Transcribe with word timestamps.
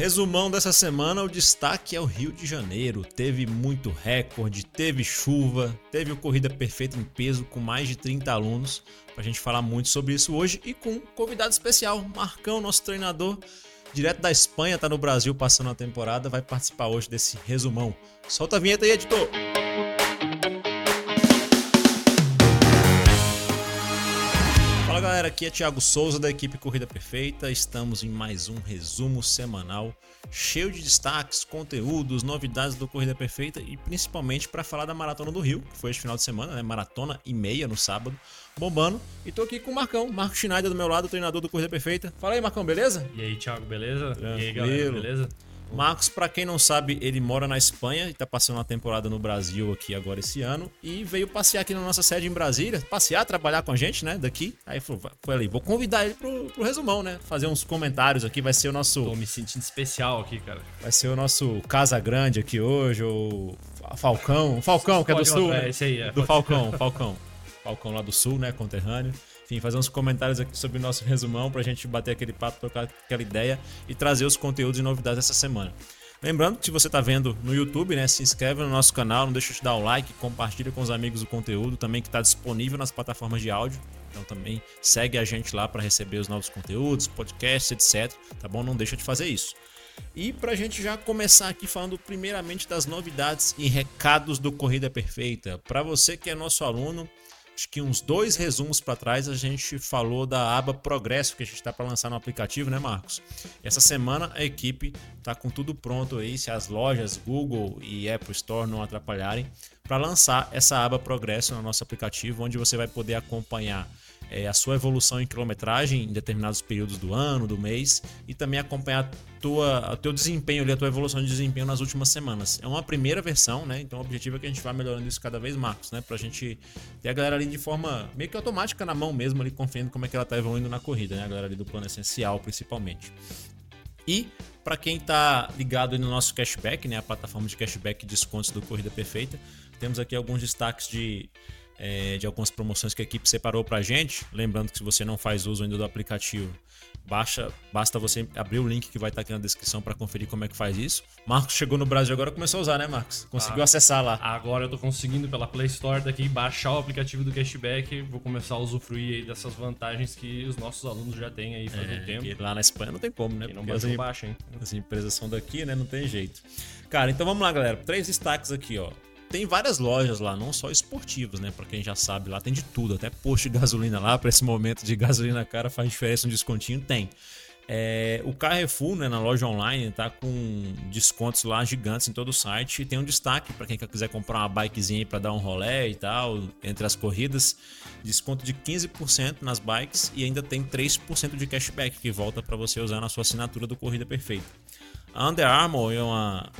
Resumão 0.00 0.50
dessa 0.50 0.72
semana, 0.72 1.22
o 1.22 1.28
destaque 1.28 1.94
é 1.94 2.00
o 2.00 2.06
Rio 2.06 2.32
de 2.32 2.46
Janeiro. 2.46 3.04
Teve 3.04 3.44
muito 3.44 3.90
recorde, 3.90 4.64
teve 4.64 5.04
chuva, 5.04 5.78
teve 5.92 6.10
o 6.10 6.16
Corrida 6.16 6.48
Perfeita 6.48 6.96
em 6.96 7.04
peso 7.04 7.44
com 7.44 7.60
mais 7.60 7.86
de 7.86 7.96
30 7.96 8.32
alunos. 8.32 8.82
Pra 9.14 9.22
gente 9.22 9.38
falar 9.38 9.60
muito 9.60 9.90
sobre 9.90 10.14
isso 10.14 10.34
hoje 10.34 10.58
e 10.64 10.72
com 10.72 10.92
um 10.92 11.00
convidado 11.00 11.50
especial, 11.50 12.02
Marcão, 12.16 12.62
nosso 12.62 12.82
treinador, 12.82 13.36
direto 13.92 14.22
da 14.22 14.30
Espanha, 14.30 14.78
tá 14.78 14.88
no 14.88 14.96
Brasil 14.96 15.34
passando 15.34 15.68
a 15.68 15.74
temporada, 15.74 16.30
vai 16.30 16.40
participar 16.40 16.86
hoje 16.86 17.06
desse 17.06 17.36
resumão. 17.46 17.94
Solta 18.26 18.56
a 18.56 18.58
vinheta 18.58 18.86
aí, 18.86 18.92
editor! 18.92 19.28
Galera, 25.20 25.28
aqui 25.28 25.44
é 25.44 25.50
Thiago 25.50 25.82
Souza 25.82 26.18
da 26.18 26.30
equipe 26.30 26.56
Corrida 26.56 26.86
Perfeita. 26.86 27.50
Estamos 27.50 28.02
em 28.02 28.08
mais 28.08 28.48
um 28.48 28.54
resumo 28.54 29.22
semanal 29.22 29.94
cheio 30.30 30.72
de 30.72 30.80
destaques, 30.80 31.44
conteúdos, 31.44 32.22
novidades 32.22 32.74
do 32.74 32.88
Corrida 32.88 33.14
Perfeita 33.14 33.60
e 33.60 33.76
principalmente 33.76 34.48
para 34.48 34.64
falar 34.64 34.86
da 34.86 34.94
Maratona 34.94 35.30
do 35.30 35.40
Rio, 35.40 35.60
que 35.60 35.76
foi 35.76 35.90
este 35.90 36.00
final 36.00 36.16
de 36.16 36.22
semana, 36.22 36.54
né? 36.54 36.62
Maratona 36.62 37.20
e 37.26 37.34
meia 37.34 37.68
no 37.68 37.76
sábado, 37.76 38.18
bombando. 38.58 38.98
E 39.26 39.30
tô 39.30 39.42
aqui 39.42 39.60
com 39.60 39.70
o 39.70 39.74
Marcão, 39.74 40.08
Marco 40.10 40.34
Schneider 40.34 40.70
do 40.70 40.76
meu 40.76 40.88
lado, 40.88 41.06
treinador 41.06 41.42
do 41.42 41.50
Corrida 41.50 41.68
Perfeita. 41.68 42.14
Fala 42.18 42.32
aí, 42.32 42.40
Marcão, 42.40 42.64
beleza? 42.64 43.06
E 43.14 43.20
aí, 43.20 43.36
Thiago, 43.36 43.66
beleza? 43.66 44.14
Tranquilo. 44.14 44.38
E 44.38 44.46
aí, 44.46 44.52
galera, 44.54 44.92
beleza? 44.92 45.28
Marcos, 45.72 46.08
para 46.08 46.28
quem 46.28 46.44
não 46.44 46.58
sabe, 46.58 46.98
ele 47.00 47.20
mora 47.20 47.46
na 47.46 47.56
Espanha 47.56 48.08
e 48.08 48.14
tá 48.14 48.26
passando 48.26 48.56
uma 48.56 48.64
temporada 48.64 49.08
no 49.08 49.18
Brasil 49.18 49.72
aqui 49.72 49.94
agora 49.94 50.20
esse 50.20 50.42
ano 50.42 50.70
e 50.82 51.04
veio 51.04 51.28
passear 51.28 51.60
aqui 51.60 51.72
na 51.72 51.80
nossa 51.80 52.02
sede 52.02 52.26
em 52.26 52.30
Brasília, 52.30 52.80
passear, 52.90 53.24
trabalhar 53.24 53.62
com 53.62 53.72
a 53.72 53.76
gente, 53.76 54.04
né, 54.04 54.18
daqui. 54.18 54.56
Aí 54.66 54.80
foi, 54.80 54.98
foi 55.22 55.34
ali, 55.34 55.48
vou 55.48 55.60
convidar 55.60 56.04
ele 56.04 56.14
pro, 56.14 56.46
pro 56.46 56.64
resumão, 56.64 57.02
né, 57.02 57.18
fazer 57.24 57.46
uns 57.46 57.62
comentários 57.62 58.24
aqui, 58.24 58.42
vai 58.42 58.52
ser 58.52 58.68
o 58.68 58.72
nosso... 58.72 59.04
Tô 59.04 59.14
me 59.14 59.26
sentindo 59.26 59.62
especial 59.62 60.20
aqui, 60.20 60.40
cara. 60.40 60.60
Vai 60.80 60.92
ser 60.92 61.08
o 61.08 61.16
nosso 61.16 61.60
Casa 61.68 61.98
Grande 62.00 62.40
aqui 62.40 62.60
hoje, 62.60 63.04
o 63.04 63.54
Falcão, 63.96 64.60
Falcão 64.60 65.04
que 65.04 65.12
é 65.12 65.14
do 65.14 65.24
Sul, 65.24 65.52
é, 65.52 65.62
né? 65.62 65.68
esse 65.68 65.84
aí, 65.84 66.00
é. 66.00 66.12
do 66.12 66.24
Falcão, 66.24 66.72
Falcão. 66.72 67.16
Falcão 67.62 67.92
lá 67.92 68.02
do 68.02 68.12
Sul, 68.12 68.38
né, 68.38 68.52
conterrâneo. 68.52 69.12
Enfim, 69.50 69.58
fazer 69.58 69.78
uns 69.78 69.88
comentários 69.88 70.38
aqui 70.38 70.56
sobre 70.56 70.78
o 70.78 70.80
nosso 70.80 71.04
resumão 71.04 71.50
pra 71.50 71.60
gente 71.60 71.88
bater 71.88 72.12
aquele 72.12 72.32
papo, 72.32 72.60
trocar 72.60 72.84
aquela 72.84 73.20
ideia 73.20 73.58
e 73.88 73.96
trazer 73.96 74.24
os 74.24 74.36
conteúdos 74.36 74.78
e 74.78 74.82
novidades 74.82 75.16
dessa 75.16 75.34
semana. 75.34 75.74
Lembrando 76.22 76.58
que 76.58 76.66
se 76.66 76.70
você 76.70 76.86
está 76.86 77.00
vendo 77.00 77.36
no 77.42 77.52
YouTube, 77.52 77.96
né, 77.96 78.06
se 78.06 78.22
inscreve 78.22 78.62
no 78.62 78.68
nosso 78.68 78.94
canal, 78.94 79.26
não 79.26 79.32
deixa 79.32 79.52
de 79.52 79.60
dar 79.60 79.74
o 79.74 79.82
like, 79.82 80.12
compartilha 80.14 80.70
com 80.70 80.80
os 80.80 80.88
amigos 80.88 81.22
o 81.22 81.26
conteúdo, 81.26 81.76
também 81.76 82.00
que 82.00 82.06
está 82.06 82.22
disponível 82.22 82.78
nas 82.78 82.92
plataformas 82.92 83.42
de 83.42 83.50
áudio. 83.50 83.80
Então 84.12 84.22
também 84.22 84.62
segue 84.80 85.18
a 85.18 85.24
gente 85.24 85.56
lá 85.56 85.66
para 85.66 85.82
receber 85.82 86.18
os 86.18 86.28
novos 86.28 86.48
conteúdos, 86.48 87.08
podcasts, 87.08 87.72
etc. 87.72 88.16
Tá 88.38 88.46
bom? 88.46 88.62
Não 88.62 88.76
deixa 88.76 88.96
de 88.96 89.02
fazer 89.02 89.26
isso. 89.26 89.56
E 90.14 90.32
para 90.32 90.52
a 90.52 90.56
gente 90.56 90.80
já 90.80 90.96
começar 90.96 91.48
aqui 91.48 91.66
falando 91.66 91.98
primeiramente 91.98 92.68
das 92.68 92.86
novidades 92.86 93.52
e 93.58 93.66
recados 93.66 94.38
do 94.38 94.52
Corrida 94.52 94.88
Perfeita. 94.88 95.58
Para 95.66 95.82
você 95.82 96.16
que 96.16 96.30
é 96.30 96.36
nosso 96.36 96.62
aluno, 96.62 97.08
acho 97.60 97.68
que 97.68 97.82
uns 97.82 98.00
dois 98.00 98.36
resumos 98.36 98.80
para 98.80 98.96
trás 98.96 99.28
a 99.28 99.34
gente 99.34 99.78
falou 99.78 100.24
da 100.24 100.56
aba 100.56 100.72
Progresso 100.72 101.36
que 101.36 101.42
a 101.42 101.46
gente 101.46 101.56
está 101.56 101.70
para 101.70 101.84
lançar 101.84 102.08
no 102.08 102.16
aplicativo, 102.16 102.70
né, 102.70 102.78
Marcos? 102.78 103.20
Essa 103.62 103.80
semana 103.82 104.32
a 104.34 104.42
equipe 104.42 104.94
tá 105.22 105.34
com 105.34 105.50
tudo 105.50 105.74
pronto 105.74 106.16
aí, 106.16 106.38
se 106.38 106.50
as 106.50 106.68
lojas 106.68 107.18
Google 107.18 107.78
e 107.82 108.10
Apple 108.10 108.32
Store 108.32 108.66
não 108.66 108.82
atrapalharem, 108.82 109.46
para 109.82 109.98
lançar 109.98 110.48
essa 110.52 110.78
aba 110.78 110.98
Progresso 110.98 111.54
no 111.54 111.60
nosso 111.60 111.84
aplicativo, 111.84 112.44
onde 112.44 112.56
você 112.56 112.78
vai 112.78 112.88
poder 112.88 113.16
acompanhar 113.16 113.86
é, 114.30 114.46
a 114.46 114.52
sua 114.52 114.76
evolução 114.76 115.20
em 115.20 115.26
quilometragem 115.26 116.04
em 116.04 116.12
determinados 116.12 116.62
períodos 116.62 116.96
do 116.96 117.12
ano, 117.12 117.46
do 117.46 117.58
mês, 117.58 118.02
e 118.28 118.34
também 118.34 118.60
acompanhar 118.60 119.10
tua, 119.40 119.92
o 119.92 119.96
teu 119.96 120.12
desempenho 120.12 120.62
ali, 120.62 120.72
a 120.72 120.76
tua 120.76 120.88
evolução 120.88 121.20
de 121.20 121.26
desempenho 121.26 121.66
nas 121.66 121.80
últimas 121.80 122.08
semanas. 122.10 122.60
É 122.62 122.66
uma 122.66 122.82
primeira 122.82 123.20
versão, 123.20 123.66
né? 123.66 123.80
Então 123.80 123.98
o 123.98 124.02
objetivo 124.02 124.36
é 124.36 124.38
que 124.38 124.46
a 124.46 124.48
gente 124.48 124.60
vá 124.60 124.72
melhorando 124.72 125.06
isso 125.08 125.20
cada 125.20 125.40
vez 125.40 125.56
mais, 125.56 125.90
né? 125.90 126.00
Pra 126.00 126.16
gente 126.16 126.58
ter 127.02 127.08
a 127.08 127.12
galera 127.12 127.36
ali 127.36 127.46
de 127.46 127.58
forma 127.58 128.08
meio 128.16 128.30
que 128.30 128.36
automática 128.36 128.84
na 128.86 128.94
mão 128.94 129.12
mesmo, 129.12 129.40
ali 129.42 129.50
confiando 129.50 129.90
como 129.90 130.04
é 130.04 130.08
que 130.08 130.16
ela 130.16 130.24
tá 130.24 130.38
evoluindo 130.38 130.68
na 130.68 130.78
corrida, 130.78 131.16
né? 131.16 131.24
A 131.24 131.28
galera 131.28 131.46
ali 131.46 131.56
do 131.56 131.64
plano 131.64 131.86
essencial, 131.86 132.38
principalmente. 132.38 133.12
E 134.06 134.28
para 134.64 134.76
quem 134.76 134.96
está 134.96 135.48
ligado 135.56 135.98
no 135.98 136.08
nosso 136.08 136.34
cashback, 136.34 136.86
né, 136.88 136.96
a 136.96 137.02
plataforma 137.02 137.48
de 137.48 137.56
cashback 137.56 138.04
e 138.04 138.08
descontos 138.08 138.50
do 138.50 138.60
Corrida 138.60 138.90
Perfeita, 138.90 139.38
temos 139.78 139.98
aqui 139.98 140.14
alguns 140.14 140.40
destaques 140.40 140.88
de 140.88 141.30
é, 141.82 142.18
de 142.18 142.26
algumas 142.26 142.50
promoções 142.50 142.92
que 142.92 143.00
a 143.00 143.04
equipe 143.04 143.26
separou 143.28 143.64
para 143.64 143.78
a 143.78 143.82
gente. 143.82 144.22
Lembrando 144.32 144.70
que 144.70 144.76
se 144.78 144.84
você 144.84 145.02
não 145.04 145.16
faz 145.16 145.46
uso 145.46 145.64
ainda 145.64 145.78
do 145.78 145.82
aplicativo, 145.84 146.52
baixa, 147.06 147.50
basta 147.72 147.98
você 147.98 148.28
abrir 148.36 148.58
o 148.58 148.68
link 148.68 148.88
que 148.90 148.98
vai 148.98 149.08
estar 149.08 149.22
aqui 149.22 149.32
na 149.32 149.38
descrição 149.38 149.80
para 149.80 149.94
conferir 149.94 150.28
como 150.28 150.44
é 150.44 150.48
que 150.48 150.54
faz 150.56 150.76
isso. 150.76 151.02
Marcos 151.26 151.54
chegou 151.54 151.78
no 151.78 151.86
Brasil 151.86 152.12
agora 152.12 152.30
começou 152.30 152.58
a 152.58 152.60
usar, 152.60 152.78
né, 152.78 152.86
Marcos? 152.86 153.26
Conseguiu 153.30 153.62
Ah, 153.62 153.64
acessar 153.64 154.04
lá. 154.04 154.18
Agora 154.22 154.66
eu 154.66 154.68
tô 154.68 154.76
conseguindo 154.78 155.26
pela 155.28 155.46
Play 155.46 155.66
Store 155.66 156.02
daqui 156.02 156.28
baixar 156.28 156.72
o 156.72 156.78
aplicativo 156.78 157.24
do 157.24 157.32
Cashback. 157.32 158.02
Vou 158.02 158.20
começar 158.20 158.56
a 158.56 158.58
usufruir 158.58 159.14
aí 159.16 159.22
dessas 159.24 159.54
vantagens 159.54 160.14
que 160.14 160.44
os 160.44 160.56
nossos 160.58 160.84
alunos 160.84 161.16
já 161.16 161.30
têm 161.30 161.54
aí 161.56 161.68
faz 161.68 161.90
um 161.90 162.04
tempo. 162.04 162.42
Lá 162.42 162.54
na 162.54 162.60
Espanha 162.60 162.92
não 162.92 162.98
tem 162.98 163.10
como, 163.10 163.34
né? 163.34 163.46
Quem 163.46 163.54
não 163.54 163.62
Porque 163.62 163.72
baixou, 163.72 163.90
as, 163.90 163.96
baixa, 163.96 164.26
hein? 164.26 164.36
as 164.60 164.72
empresas 164.74 165.14
são 165.14 165.28
daqui, 165.28 165.64
né? 165.64 165.74
Não 165.74 165.86
tem 165.86 166.06
jeito. 166.06 166.42
Cara, 166.90 167.10
então 167.10 167.24
vamos 167.24 167.42
lá, 167.42 167.50
galera. 167.52 167.76
Três 167.78 168.06
destaques 168.06 168.52
aqui, 168.52 168.78
ó. 168.78 168.90
Tem 169.30 169.46
várias 169.46 169.78
lojas 169.78 170.18
lá, 170.18 170.36
não 170.36 170.52
só 170.52 170.72
esportivas, 170.72 171.38
né? 171.38 171.52
Pra 171.56 171.64
quem 171.64 171.84
já 171.84 171.94
sabe, 171.94 172.28
lá 172.28 172.40
tem 172.40 172.52
de 172.52 172.64
tudo, 172.64 172.94
até 172.94 173.08
posto 173.08 173.48
de 173.48 173.56
gasolina 173.60 174.00
lá, 174.00 174.18
pra 174.18 174.28
esse 174.28 174.42
momento 174.42 174.84
de 174.84 174.96
gasolina 174.96 175.44
cara 175.44 175.70
faz 175.70 175.88
diferença 175.88 176.26
um 176.26 176.30
descontinho, 176.30 176.80
tem. 176.80 177.08
É, 177.68 178.20
o 178.24 178.34
Carrefour, 178.34 178.96
né, 178.96 179.08
na 179.08 179.20
loja 179.20 179.46
online, 179.46 179.92
tá 179.92 180.10
com 180.10 180.74
descontos 180.90 181.44
lá 181.44 181.64
gigantes 181.64 182.08
em 182.08 182.12
todo 182.12 182.30
o 182.30 182.32
site. 182.32 182.82
E 182.82 182.84
tem 182.84 182.98
um 182.98 183.04
destaque 183.04 183.52
para 183.52 183.64
quem 183.64 183.78
quiser 183.78 184.08
comprar 184.08 184.40
uma 184.40 184.48
bikezinha 184.48 185.06
para 185.06 185.20
dar 185.20 185.32
um 185.32 185.38
rolé 185.38 185.88
e 185.88 185.94
tal, 185.94 186.42
entre 186.64 186.84
as 186.84 186.96
corridas. 186.96 187.56
Desconto 188.02 188.44
de 188.44 188.52
15% 188.52 189.36
nas 189.42 189.60
bikes 189.60 190.10
e 190.16 190.24
ainda 190.24 190.42
tem 190.42 190.64
3% 190.64 191.36
de 191.36 191.46
cashback 191.46 191.96
que 192.00 192.10
volta 192.10 192.42
para 192.42 192.56
você 192.56 192.80
usar 192.80 193.00
na 193.00 193.08
sua 193.08 193.20
assinatura 193.20 193.68
do 193.68 193.76
Corrida 193.76 194.04
Perfeita. 194.04 194.46
A 195.14 195.28
Under 195.28 195.46
Armour 195.46 195.92
é 195.92 196.02
uma, 196.02 196.50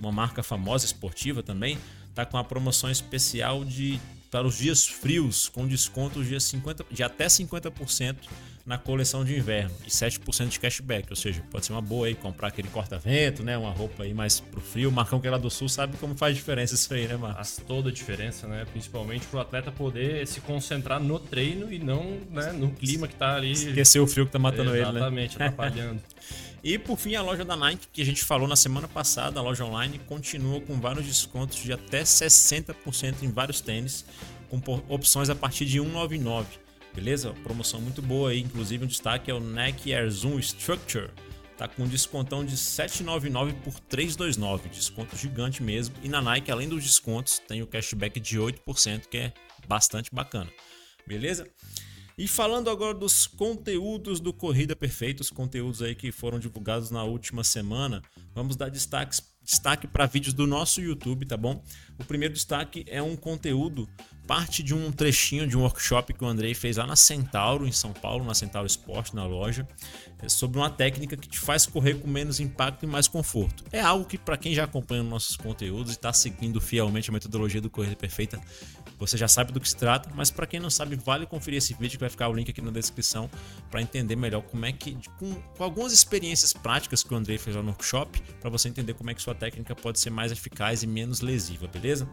uma 0.00 0.12
marca 0.12 0.40
famosa 0.40 0.84
esportiva 0.84 1.42
também, 1.42 1.76
tá 2.14 2.24
com 2.24 2.36
uma 2.36 2.44
promoção 2.44 2.90
especial 2.90 3.64
de 3.64 4.00
para 4.30 4.46
os 4.46 4.58
dias 4.58 4.86
frios, 4.86 5.48
com 5.48 5.66
desconto 5.66 6.22
de, 6.22 6.40
50, 6.40 6.86
de 6.90 7.02
até 7.02 7.26
50% 7.26 8.16
na 8.64 8.78
coleção 8.78 9.24
de 9.24 9.36
inverno 9.36 9.74
e 9.84 9.90
7% 9.90 10.48
de 10.48 10.60
cashback, 10.60 11.08
ou 11.10 11.16
seja, 11.16 11.42
pode 11.50 11.66
ser 11.66 11.72
uma 11.72 11.80
boa 11.80 12.06
aí 12.06 12.14
comprar 12.14 12.48
aquele 12.48 12.68
corta-vento, 12.68 13.42
né, 13.42 13.58
uma 13.58 13.72
roupa 13.72 14.04
aí 14.04 14.14
mais 14.14 14.38
pro 14.38 14.60
frio. 14.60 14.90
O 14.90 14.92
Marcão 14.92 15.20
que 15.20 15.26
é 15.26 15.30
lá 15.30 15.38
do 15.38 15.50
sul 15.50 15.68
sabe 15.68 15.96
como 15.96 16.14
faz 16.16 16.36
diferença 16.36 16.74
isso 16.74 16.94
aí, 16.94 17.08
né, 17.08 17.16
Marcos? 17.16 17.36
Faz 17.36 17.66
toda 17.66 17.88
a 17.88 17.92
diferença, 17.92 18.46
né? 18.46 18.64
Principalmente 18.70 19.26
pro 19.26 19.40
atleta 19.40 19.72
poder 19.72 20.24
se 20.28 20.40
concentrar 20.40 21.00
no 21.00 21.18
treino 21.18 21.72
e 21.72 21.80
não 21.80 22.18
né, 22.30 22.52
no 22.52 22.70
clima 22.70 23.08
que 23.08 23.16
tá 23.16 23.34
ali. 23.34 23.52
Esquecer 23.52 23.98
o 23.98 24.06
frio 24.06 24.26
que 24.26 24.32
tá 24.32 24.38
matando 24.38 24.70
ele, 24.70 24.84
né? 24.84 24.90
Exatamente, 24.90 25.34
atrapalhando. 25.34 26.00
E 26.62 26.78
por 26.78 26.98
fim, 26.98 27.14
a 27.14 27.22
loja 27.22 27.44
da 27.44 27.56
Nike, 27.56 27.88
que 27.92 28.02
a 28.02 28.04
gente 28.04 28.22
falou 28.22 28.46
na 28.46 28.56
semana 28.56 28.86
passada, 28.86 29.40
a 29.40 29.42
loja 29.42 29.64
online 29.64 29.98
continua 30.00 30.60
com 30.60 30.78
vários 30.78 31.06
descontos 31.06 31.58
de 31.58 31.72
até 31.72 32.02
60% 32.02 33.22
em 33.22 33.30
vários 33.30 33.60
tênis, 33.60 34.04
com 34.48 34.60
opções 34.88 35.30
a 35.30 35.34
partir 35.34 35.64
de 35.64 35.78
199. 35.78 36.46
Beleza? 36.94 37.32
Promoção 37.42 37.80
muito 37.80 38.02
boa 38.02 38.30
aí, 38.30 38.40
inclusive 38.40 38.84
um 38.84 38.88
destaque 38.88 39.30
é 39.30 39.34
o 39.34 39.40
Nike 39.40 39.94
Air 39.94 40.10
Zoom 40.10 40.38
Structure. 40.38 41.10
Tá 41.56 41.68
com 41.68 41.84
um 41.84 41.88
descontão 41.88 42.44
de 42.44 42.56
799 42.56 43.52
por 43.62 43.78
329, 43.80 44.68
desconto 44.68 45.16
gigante 45.16 45.62
mesmo. 45.62 45.94
E 46.02 46.08
na 46.08 46.20
Nike, 46.20 46.50
além 46.50 46.68
dos 46.68 46.82
descontos, 46.82 47.38
tem 47.38 47.62
o 47.62 47.66
cashback 47.66 48.18
de 48.18 48.38
8%, 48.38 49.06
que 49.06 49.18
é 49.18 49.32
bastante 49.68 50.10
bacana. 50.12 50.50
Beleza? 51.06 51.46
E 52.18 52.28
falando 52.28 52.68
agora 52.68 52.94
dos 52.94 53.26
conteúdos 53.26 54.20
do 54.20 54.32
Corrida 54.32 54.76
Perfeita, 54.76 55.22
os 55.22 55.30
conteúdos 55.30 55.82
aí 55.82 55.94
que 55.94 56.12
foram 56.12 56.38
divulgados 56.38 56.90
na 56.90 57.02
última 57.02 57.42
semana, 57.42 58.02
vamos 58.34 58.56
dar 58.56 58.70
destaques, 58.70 59.22
destaque 59.42 59.86
para 59.86 60.06
vídeos 60.06 60.34
do 60.34 60.46
nosso 60.46 60.80
YouTube, 60.80 61.26
tá 61.26 61.36
bom? 61.36 61.62
O 61.98 62.04
primeiro 62.04 62.34
destaque 62.34 62.84
é 62.86 63.02
um 63.02 63.16
conteúdo, 63.16 63.88
parte 64.26 64.62
de 64.62 64.74
um 64.74 64.92
trechinho 64.92 65.46
de 65.46 65.56
um 65.56 65.62
workshop 65.62 66.12
que 66.14 66.22
o 66.22 66.26
Andrei 66.26 66.54
fez 66.54 66.76
lá 66.76 66.86
na 66.86 66.94
Centauro, 66.94 67.66
em 67.66 67.72
São 67.72 67.92
Paulo, 67.92 68.24
na 68.24 68.34
Centauro 68.34 68.66
Esporte, 68.66 69.14
na 69.14 69.26
loja, 69.26 69.66
é 70.22 70.28
sobre 70.28 70.58
uma 70.58 70.70
técnica 70.70 71.16
que 71.16 71.28
te 71.28 71.38
faz 71.38 71.66
correr 71.66 71.94
com 71.94 72.06
menos 72.06 72.38
impacto 72.38 72.84
e 72.84 72.86
mais 72.86 73.08
conforto. 73.08 73.64
É 73.72 73.80
algo 73.80 74.04
que, 74.04 74.18
para 74.18 74.36
quem 74.36 74.54
já 74.54 74.64
acompanha 74.64 75.02
nossos 75.02 75.36
conteúdos 75.36 75.92
e 75.92 75.96
está 75.96 76.12
seguindo 76.12 76.60
fielmente 76.60 77.10
a 77.10 77.12
metodologia 77.12 77.60
do 77.60 77.70
Corrida 77.70 77.96
Perfeita, 77.96 78.40
você 79.00 79.16
já 79.16 79.26
sabe 79.26 79.50
do 79.50 79.58
que 79.58 79.68
se 79.68 79.74
trata, 79.74 80.10
mas 80.14 80.30
para 80.30 80.46
quem 80.46 80.60
não 80.60 80.68
sabe, 80.68 80.94
vale 80.94 81.24
conferir 81.24 81.56
esse 81.56 81.72
vídeo 81.72 81.96
que 81.96 82.00
vai 82.00 82.10
ficar 82.10 82.28
o 82.28 82.34
link 82.34 82.50
aqui 82.50 82.60
na 82.60 82.70
descrição 82.70 83.30
para 83.70 83.80
entender 83.80 84.14
melhor 84.14 84.42
como 84.42 84.66
é 84.66 84.72
que, 84.72 84.96
com, 85.18 85.34
com 85.34 85.64
algumas 85.64 85.92
experiências 85.92 86.52
práticas 86.52 87.02
que 87.02 87.12
o 87.12 87.16
Andrei 87.16 87.38
fez 87.38 87.56
lá 87.56 87.62
no 87.62 87.70
workshop, 87.70 88.20
para 88.38 88.50
você 88.50 88.68
entender 88.68 88.92
como 88.92 89.10
é 89.10 89.14
que 89.14 89.22
sua 89.22 89.34
técnica 89.34 89.74
pode 89.74 89.98
ser 89.98 90.10
mais 90.10 90.30
eficaz 90.30 90.82
e 90.82 90.86
menos 90.86 91.22
lesiva, 91.22 91.66
beleza? 91.66 92.06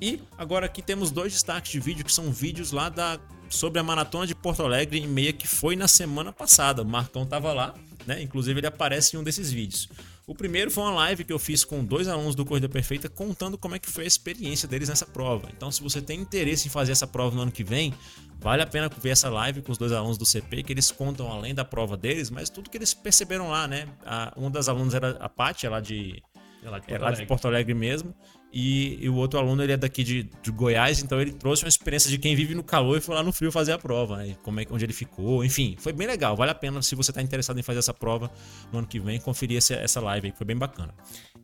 E 0.00 0.22
agora 0.38 0.66
aqui 0.66 0.80
temos 0.80 1.10
dois 1.10 1.34
destaques 1.34 1.70
de 1.70 1.78
vídeo 1.78 2.04
que 2.04 2.12
são 2.12 2.32
vídeos 2.32 2.72
lá 2.72 2.88
da 2.88 3.20
sobre 3.48 3.78
a 3.78 3.82
maratona 3.82 4.26
de 4.26 4.34
Porto 4.34 4.62
Alegre 4.62 4.98
em 4.98 5.06
meia 5.06 5.32
que 5.32 5.46
foi 5.46 5.76
na 5.76 5.86
semana 5.86 6.32
passada. 6.32 6.80
O 6.80 6.86
Marcão 6.86 7.26
tava 7.26 7.52
lá, 7.52 7.74
né? 8.06 8.22
Inclusive 8.22 8.58
ele 8.58 8.66
aparece 8.66 9.14
em 9.14 9.20
um 9.20 9.22
desses 9.22 9.52
vídeos. 9.52 9.90
O 10.26 10.34
primeiro 10.34 10.70
foi 10.70 10.84
uma 10.84 10.94
live 10.94 11.24
que 11.24 11.32
eu 11.32 11.38
fiz 11.38 11.64
com 11.64 11.84
dois 11.84 12.06
alunos 12.06 12.34
do 12.34 12.44
Corrida 12.44 12.68
Perfeita 12.68 13.08
contando 13.08 13.58
como 13.58 13.74
é 13.74 13.78
que 13.78 13.90
foi 13.90 14.04
a 14.04 14.06
experiência 14.06 14.68
deles 14.68 14.88
nessa 14.88 15.04
prova. 15.04 15.48
Então, 15.54 15.70
se 15.70 15.82
você 15.82 16.00
tem 16.00 16.20
interesse 16.20 16.68
em 16.68 16.70
fazer 16.70 16.92
essa 16.92 17.06
prova 17.06 17.34
no 17.34 17.42
ano 17.42 17.50
que 17.50 17.64
vem, 17.64 17.92
vale 18.38 18.62
a 18.62 18.66
pena 18.66 18.88
ver 18.88 19.10
essa 19.10 19.28
live 19.28 19.62
com 19.62 19.72
os 19.72 19.78
dois 19.78 19.90
alunos 19.90 20.16
do 20.16 20.24
CP, 20.24 20.62
que 20.62 20.72
eles 20.72 20.92
contam 20.92 21.30
além 21.30 21.54
da 21.54 21.64
prova 21.64 21.96
deles, 21.96 22.30
mas 22.30 22.48
tudo 22.48 22.70
que 22.70 22.76
eles 22.76 22.94
perceberam 22.94 23.50
lá, 23.50 23.66
né? 23.66 23.88
A, 24.06 24.32
uma 24.36 24.50
das 24.50 24.68
alunas 24.68 24.94
era 24.94 25.10
a 25.18 25.28
Paty, 25.28 25.66
lá 25.66 25.80
de 25.80 26.22
é 26.62 26.70
lá 26.70 26.78
de 26.78 26.86
Porto, 26.86 27.00
é 27.00 27.04
lá 27.04 27.10
de 27.10 27.26
Porto 27.26 27.48
Alegre 27.48 27.74
mesmo. 27.74 28.14
E, 28.52 28.98
e, 29.02 29.08
o 29.08 29.14
outro 29.14 29.38
aluno 29.40 29.62
ele 29.62 29.72
é 29.72 29.76
daqui 29.76 30.04
de, 30.04 30.24
de, 30.42 30.50
Goiás, 30.50 31.02
então 31.02 31.18
ele 31.18 31.32
trouxe 31.32 31.64
uma 31.64 31.70
experiência 31.70 32.10
de 32.10 32.18
quem 32.18 32.36
vive 32.36 32.54
no 32.54 32.62
calor 32.62 32.98
e 32.98 33.00
foi 33.00 33.14
lá 33.14 33.22
no 33.22 33.32
frio 33.32 33.50
fazer 33.50 33.72
a 33.72 33.78
prova, 33.78 34.18
né? 34.18 34.36
Como 34.42 34.60
é, 34.60 34.66
onde 34.70 34.84
ele 34.84 34.92
ficou, 34.92 35.42
enfim, 35.42 35.74
foi 35.78 35.92
bem 35.92 36.06
legal. 36.06 36.36
Vale 36.36 36.50
a 36.50 36.54
pena 36.54 36.82
se 36.82 36.94
você 36.94 37.10
está 37.10 37.22
interessado 37.22 37.58
em 37.58 37.62
fazer 37.62 37.78
essa 37.78 37.94
prova 37.94 38.30
no 38.70 38.80
ano 38.80 38.86
que 38.86 39.00
vem, 39.00 39.18
conferir 39.18 39.56
essa, 39.56 39.74
essa 39.74 40.00
live 40.00 40.26
aí, 40.26 40.32
que 40.32 40.38
foi 40.38 40.46
bem 40.46 40.56
bacana. 40.56 40.94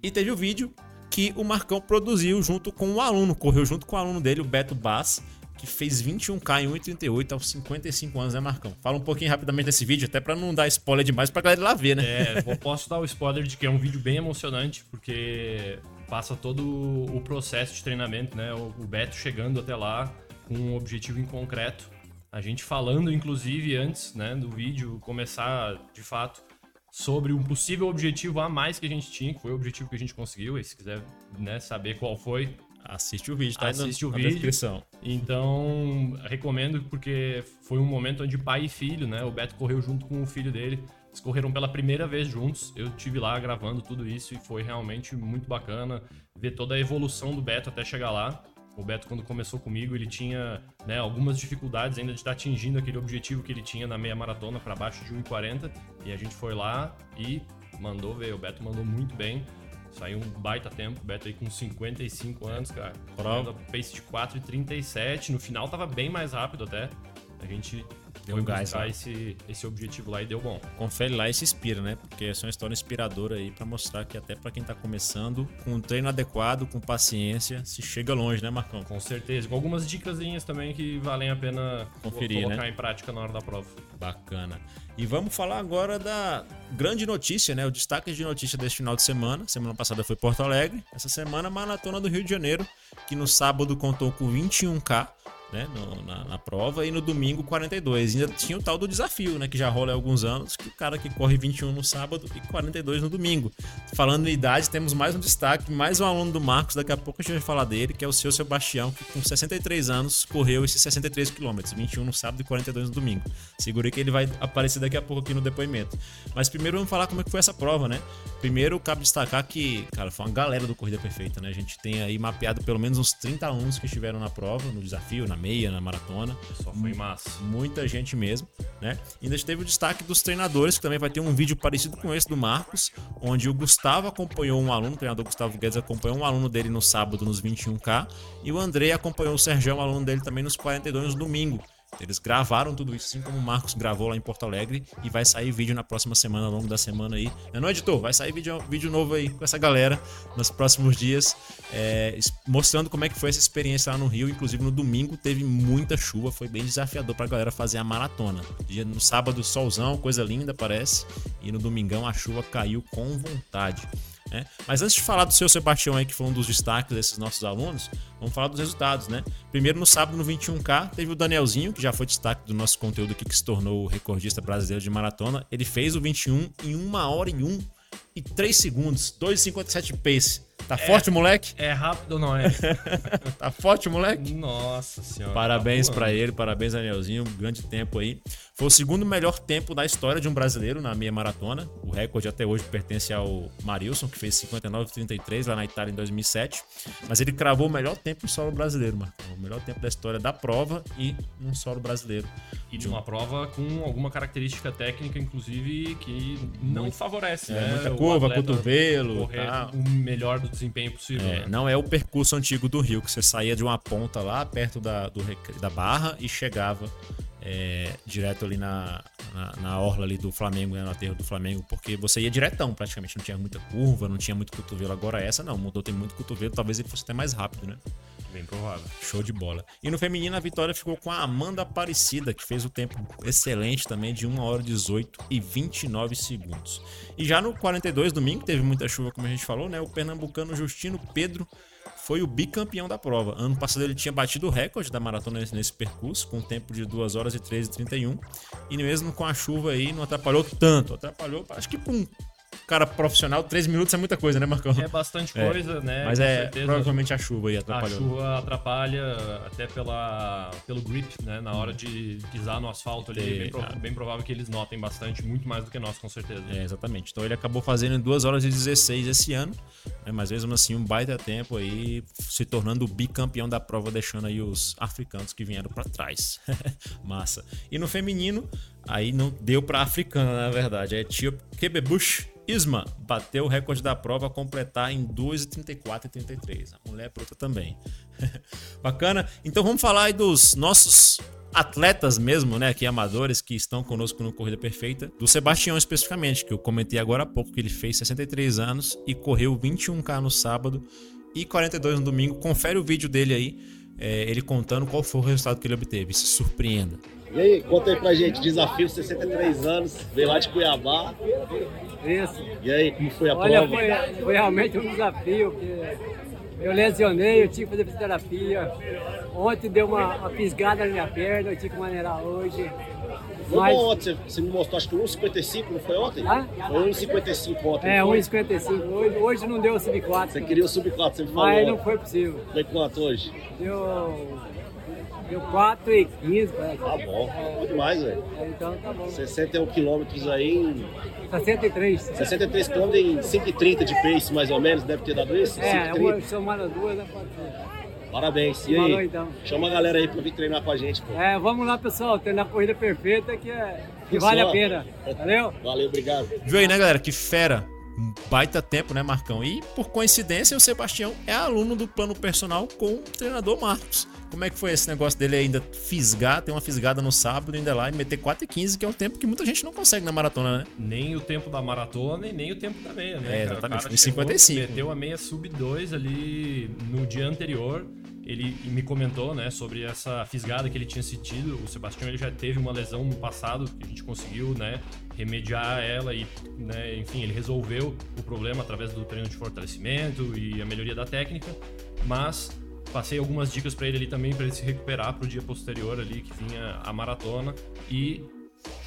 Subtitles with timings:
[0.03, 0.73] E teve o vídeo
[1.11, 4.45] que o Marcão produziu junto com o aluno, correu junto com o aluno dele, o
[4.45, 5.23] Beto Bass,
[5.59, 8.75] que fez 21k em 1,38 aos 55 anos, né, Marcão?
[8.81, 11.75] Fala um pouquinho rapidamente desse vídeo, até para não dar spoiler demais pra galera lá
[11.75, 12.05] ver, né?
[12.05, 15.79] É, posso dar o spoiler de que é um vídeo bem emocionante, porque
[16.09, 18.55] passa todo o processo de treinamento, né?
[18.55, 20.11] O Beto chegando até lá
[20.47, 21.91] com um objetivo em concreto.
[22.31, 26.43] A gente falando, inclusive, antes né, do vídeo começar de fato
[26.91, 29.97] sobre um possível objetivo a mais que a gente tinha, que foi o objetivo que
[29.97, 30.59] a gente conseguiu.
[30.59, 31.01] E se quiser
[31.39, 32.55] né, saber qual foi,
[32.89, 33.69] assiste o vídeo, tá?
[33.69, 34.31] Assiste o vídeo.
[34.31, 34.83] Descrição.
[35.03, 39.23] Então, recomendo porque foi um momento onde pai e filho, né?
[39.23, 40.83] O Beto correu junto com o filho dele
[41.19, 42.73] eles correram pela primeira vez juntos.
[42.77, 46.03] Eu tive lá gravando tudo isso e foi realmente muito bacana
[46.37, 48.43] ver toda a evolução do Beto até chegar lá.
[48.77, 52.97] O Beto, quando começou comigo, ele tinha né, algumas dificuldades ainda de estar atingindo aquele
[52.97, 55.71] objetivo que ele tinha na meia maratona para baixo de 1,40.
[56.05, 57.43] E a gente foi lá e
[57.81, 58.33] mandou ver.
[58.35, 59.45] O Beto mandou muito bem.
[59.99, 61.01] Saiu um baita tempo.
[61.03, 62.93] Beto aí com 55 anos, cara.
[63.17, 63.53] Prova.
[63.53, 65.31] Pace de 4,37.
[65.31, 66.89] No final tava bem mais rápido até.
[67.41, 67.85] A gente
[68.27, 68.87] deu um gás lá.
[68.89, 70.61] Esse, esse objetivo lá e deu bom.
[70.77, 71.97] Confere lá e se inspira, né?
[71.97, 75.49] Porque essa é uma história inspiradora aí para mostrar que até para quem tá começando,
[75.65, 78.83] com um treino adequado, com paciência, se chega longe, né, Marcão?
[78.83, 79.49] Com certeza.
[79.49, 82.69] Com algumas dicas também que valem a pena Conferir, colocar né?
[82.69, 83.69] em prática na hora da prova.
[83.99, 84.61] Bacana.
[84.97, 87.65] E vamos falar agora da grande notícia, né?
[87.65, 89.45] O destaque de notícia deste final de semana.
[89.47, 90.85] Semana passada foi Porto Alegre.
[90.93, 92.67] Essa semana, Maratona do Rio de Janeiro,
[93.07, 95.09] que no sábado contou com 21K
[95.53, 98.15] né, no, na, na, prova, e no domingo 42.
[98.15, 100.69] E ainda tinha o tal do desafio, né, que já rola há alguns anos, que
[100.69, 103.51] o cara que corre 21 no sábado e 42 no domingo.
[103.95, 107.21] Falando em idade, temos mais um destaque, mais um aluno do Marcos, daqui a pouco
[107.21, 110.65] a gente vai falar dele, que é o seu Sebastião, que com 63 anos correu
[110.65, 113.23] esses 63 quilômetros, 21 no sábado e 42 no domingo.
[113.59, 115.99] Segurei que ele vai aparecer daqui a pouco aqui no depoimento.
[116.35, 118.01] Mas primeiro vamos falar como é que foi essa prova, né?
[118.41, 121.49] Primeiro, cabe destacar que, cara, foi uma galera do Corrida Perfeita, né?
[121.49, 124.81] A gente tem aí mapeado pelo menos uns 30 alunos que estiveram na prova, no
[124.81, 126.37] desafio, na meia, na maratona.
[126.63, 127.31] Só foi massa.
[127.43, 128.49] Muita gente mesmo,
[128.81, 128.99] né?
[129.21, 132.15] E ainda teve o destaque dos treinadores, que também vai ter um vídeo parecido com
[132.15, 136.25] esse do Marcos, onde o Gustavo acompanhou um aluno, o treinador Gustavo Guedes acompanhou um
[136.25, 138.09] aluno dele no sábado nos 21K,
[138.43, 141.63] e o André acompanhou o Sérgio, um aluno dele também nos 42 no domingo.
[142.01, 144.85] Eles gravaram tudo isso, assim como o Marcos gravou lá em Porto Alegre.
[145.03, 147.33] E vai sair vídeo na próxima semana, ao longo da semana aí.
[147.53, 150.01] Não, não editor, vai sair vídeo, vídeo novo aí com essa galera
[150.37, 151.37] nos próximos dias,
[151.73, 154.29] é, mostrando como é que foi essa experiência lá no Rio.
[154.29, 158.43] Inclusive no domingo teve muita chuva, foi bem desafiador pra galera fazer a maratona.
[158.87, 161.05] No sábado, solzão, coisa linda, parece.
[161.43, 163.89] E no domingão a chuva caiu com vontade.
[164.31, 164.45] Né?
[164.67, 167.43] Mas antes de falar do seu Sebastião aí, que foi um dos destaques desses nossos
[167.45, 169.25] alunos, vamos falar dos resultados, né?
[169.51, 173.13] Primeiro, no sábado, no 21K, teve o Danielzinho, que já foi destaque do nosso conteúdo
[173.13, 175.47] aqui, que se tornou o recordista brasileiro de maratona.
[175.51, 177.59] Ele fez o 21 em 1 hora e 1
[178.19, 180.41] e 3 segundos, 2,57 pace.
[180.67, 181.55] Tá é, forte, moleque?
[181.57, 182.51] É rápido ou não é?
[183.39, 184.35] tá forte, moleque?
[184.35, 185.33] Nossa senhora.
[185.33, 187.23] Parabéns tá para ele, parabéns, Danielzinho.
[187.39, 188.21] grande tempo aí.
[188.59, 191.71] Foi o segundo melhor tempo da história de um brasileiro na meia maratona.
[191.81, 196.65] O recorde até hoje pertence ao Marilson, que fez 59,33 lá na Itália em 2007.
[197.09, 199.13] Mas ele cravou o melhor tempo em solo brasileiro, mano.
[199.37, 202.27] O melhor tempo da história da prova e num solo brasileiro.
[202.73, 207.75] E de uma prova com alguma característica técnica, inclusive, que não favorece, é, né?
[207.75, 209.27] Muita curva, cotovelo.
[209.27, 211.27] Correr o melhor do desempenho possível.
[211.27, 211.45] É, né?
[211.49, 214.81] Não é o percurso antigo do Rio, que você saía de uma ponta lá perto
[214.81, 215.23] da, do,
[215.61, 216.87] da barra e chegava
[217.41, 219.03] é, direto ali na,
[219.33, 222.75] na, na, orla ali do Flamengo, né, no aterro do Flamengo, porque você ia diretão
[222.75, 224.93] praticamente, não tinha muita curva, não tinha muito cotovelo.
[224.93, 227.77] Agora essa não, mudou, tem muito cotovelo, talvez ele fosse até mais rápido, né?
[228.33, 228.85] Bem provável.
[229.01, 229.65] Show de bola.
[229.83, 233.87] E no feminino a vitória ficou com a Amanda Aparecida, que fez o tempo excelente
[233.87, 236.83] também de 1 hora 18 e 29 segundos.
[237.17, 239.81] E já no 42 domingo teve muita chuva, como a gente falou, né?
[239.81, 241.49] O pernambucano Justino Pedro
[242.09, 243.35] foi o bicampeão da prova.
[243.37, 246.87] Ano passado ele tinha batido o recorde da maratona nesse percurso, com um tempo de
[246.87, 248.19] 2 horas e 13 e 31.
[248.71, 250.95] E mesmo com a chuva aí, não atrapalhou tanto.
[250.95, 252.07] Atrapalhou, acho que um
[252.67, 254.73] cara profissional, três minutos é muita coisa, né, Marcão?
[254.79, 256.05] É bastante coisa, né?
[256.07, 256.65] Mas Com é certeza.
[256.67, 257.99] provavelmente a chuva aí A atrapalhou.
[257.99, 259.15] chuva atrapalha
[259.47, 261.41] até pela, pelo grip, né?
[261.43, 263.21] Na hora de pisar no asfalto ali.
[263.21, 263.77] É, bem, pro- cara.
[263.77, 266.43] bem provável que eles notem bastante, muito mais do que nós, com certeza.
[266.51, 267.11] É, exatamente.
[267.13, 269.53] Então ele acabou fazendo em 2 horas e 16 esse ano,
[270.09, 270.13] né?
[270.13, 274.41] mas mesmo assim um baita tempo aí, se tornando o bicampeão da prova, deixando aí
[274.41, 276.41] os africanos que vieram pra trás.
[277.05, 277.45] Massa.
[277.71, 278.49] E no feminino,
[278.87, 280.97] aí não deu pra africana, na verdade.
[280.97, 286.73] A etíope Kebebush Isma bateu o recorde da prova a completar em 2,34 e 33.
[286.73, 287.77] A mulher é bruta também.
[288.83, 289.29] Bacana.
[289.45, 291.21] Então vamos falar aí dos nossos
[291.53, 296.53] atletas mesmo, né, aqui amadores que estão conosco no Corrida Perfeita, do Sebastião especificamente, que
[296.53, 300.83] eu comentei agora há pouco que ele fez 63 anos e correu 21k no sábado
[301.35, 302.37] e 42 no domingo.
[302.37, 303.59] Confere o vídeo dele aí,
[303.99, 306.13] é, ele contando qual foi o resultado que ele obteve.
[306.15, 306.99] Se surpreenda.
[307.33, 311.15] E aí, conta aí pra gente, desafio 63 anos, veio lá de Cuiabá.
[312.05, 312.43] Isso.
[312.63, 313.77] E aí, como foi a Olha, prova?
[313.77, 316.18] foi, foi realmente um desafio, porque
[316.61, 318.73] eu lesionei, eu tive que fazer fisioterapia.
[319.35, 322.71] Ontem deu uma, uma fisgada na minha perna, eu tive que maneirar hoje.
[323.49, 326.27] Foi Mas, bom ontem, você, me mostrou, acho que 1,55, não foi ontem?
[326.27, 326.47] Hã?
[326.69, 327.91] Foi 1,55 ontem.
[327.91, 328.19] é, não foi?
[328.19, 328.93] 1,55.
[328.93, 330.33] Hoje, hoje não deu sub 4.
[330.33, 331.49] Você queria o sub 4, você me falou.
[331.49, 332.41] Mas não foi possível.
[332.53, 333.33] Foi quanto hoje?
[333.59, 334.39] Deu,
[335.29, 336.79] deu 4 e 15, parece.
[336.79, 338.25] Tá bom, bom demais, velho.
[338.39, 339.09] É, Então tá bom.
[339.09, 340.87] 61 quilômetros aí, em-
[341.31, 342.01] 63.
[342.03, 345.61] 63 quilômetros em 5,30 de pace, mais ou menos, deve ter dado isso?
[345.61, 345.99] É, 5,30.
[346.01, 347.07] uma somada duas, né.
[348.11, 348.67] Parabéns.
[348.67, 349.29] E Falou, aí, então.
[349.45, 351.13] chama a galera aí pra vir treinar com a gente, pô.
[351.13, 354.87] É, vamos lá, pessoal, treinar a corrida perfeita que, é, que vale a pena.
[355.19, 355.53] Valeu?
[355.63, 356.27] Valeu, obrigado.
[356.45, 356.99] Viu aí, né, galera?
[356.99, 357.67] Que fera.
[357.99, 359.43] Um baita tempo, né, Marcão?
[359.45, 364.09] E, por coincidência, o Sebastião é aluno do plano personal com o treinador Marcos.
[364.31, 367.75] Como é que foi esse negócio dele ainda fisgar, ter uma fisgada no sábado, ainda
[367.75, 370.59] lá e meter 4,15, que é um tempo que muita gente não consegue na maratona,
[370.59, 370.67] né?
[370.79, 373.41] Nem o tempo da maratona e nem o tempo da meia, né?
[373.41, 374.61] É, exatamente, cara foi chegou, 55.
[374.61, 377.87] Meteu a meia sub 2 ali no dia anterior.
[378.25, 381.59] Ele me comentou, né, sobre essa fisgada que ele tinha sentido.
[381.65, 384.81] O Sebastião ele já teve uma lesão no passado que a gente conseguiu, né,
[385.17, 386.27] remediar ela e,
[386.59, 391.07] né, enfim, ele resolveu o problema através do treino de fortalecimento e a melhoria da
[391.07, 391.47] técnica.
[392.07, 392.51] Mas
[392.93, 396.01] passei algumas dicas para ele ali também para ele se recuperar para o dia posterior
[396.01, 397.55] ali que vinha a maratona
[397.91, 398.25] e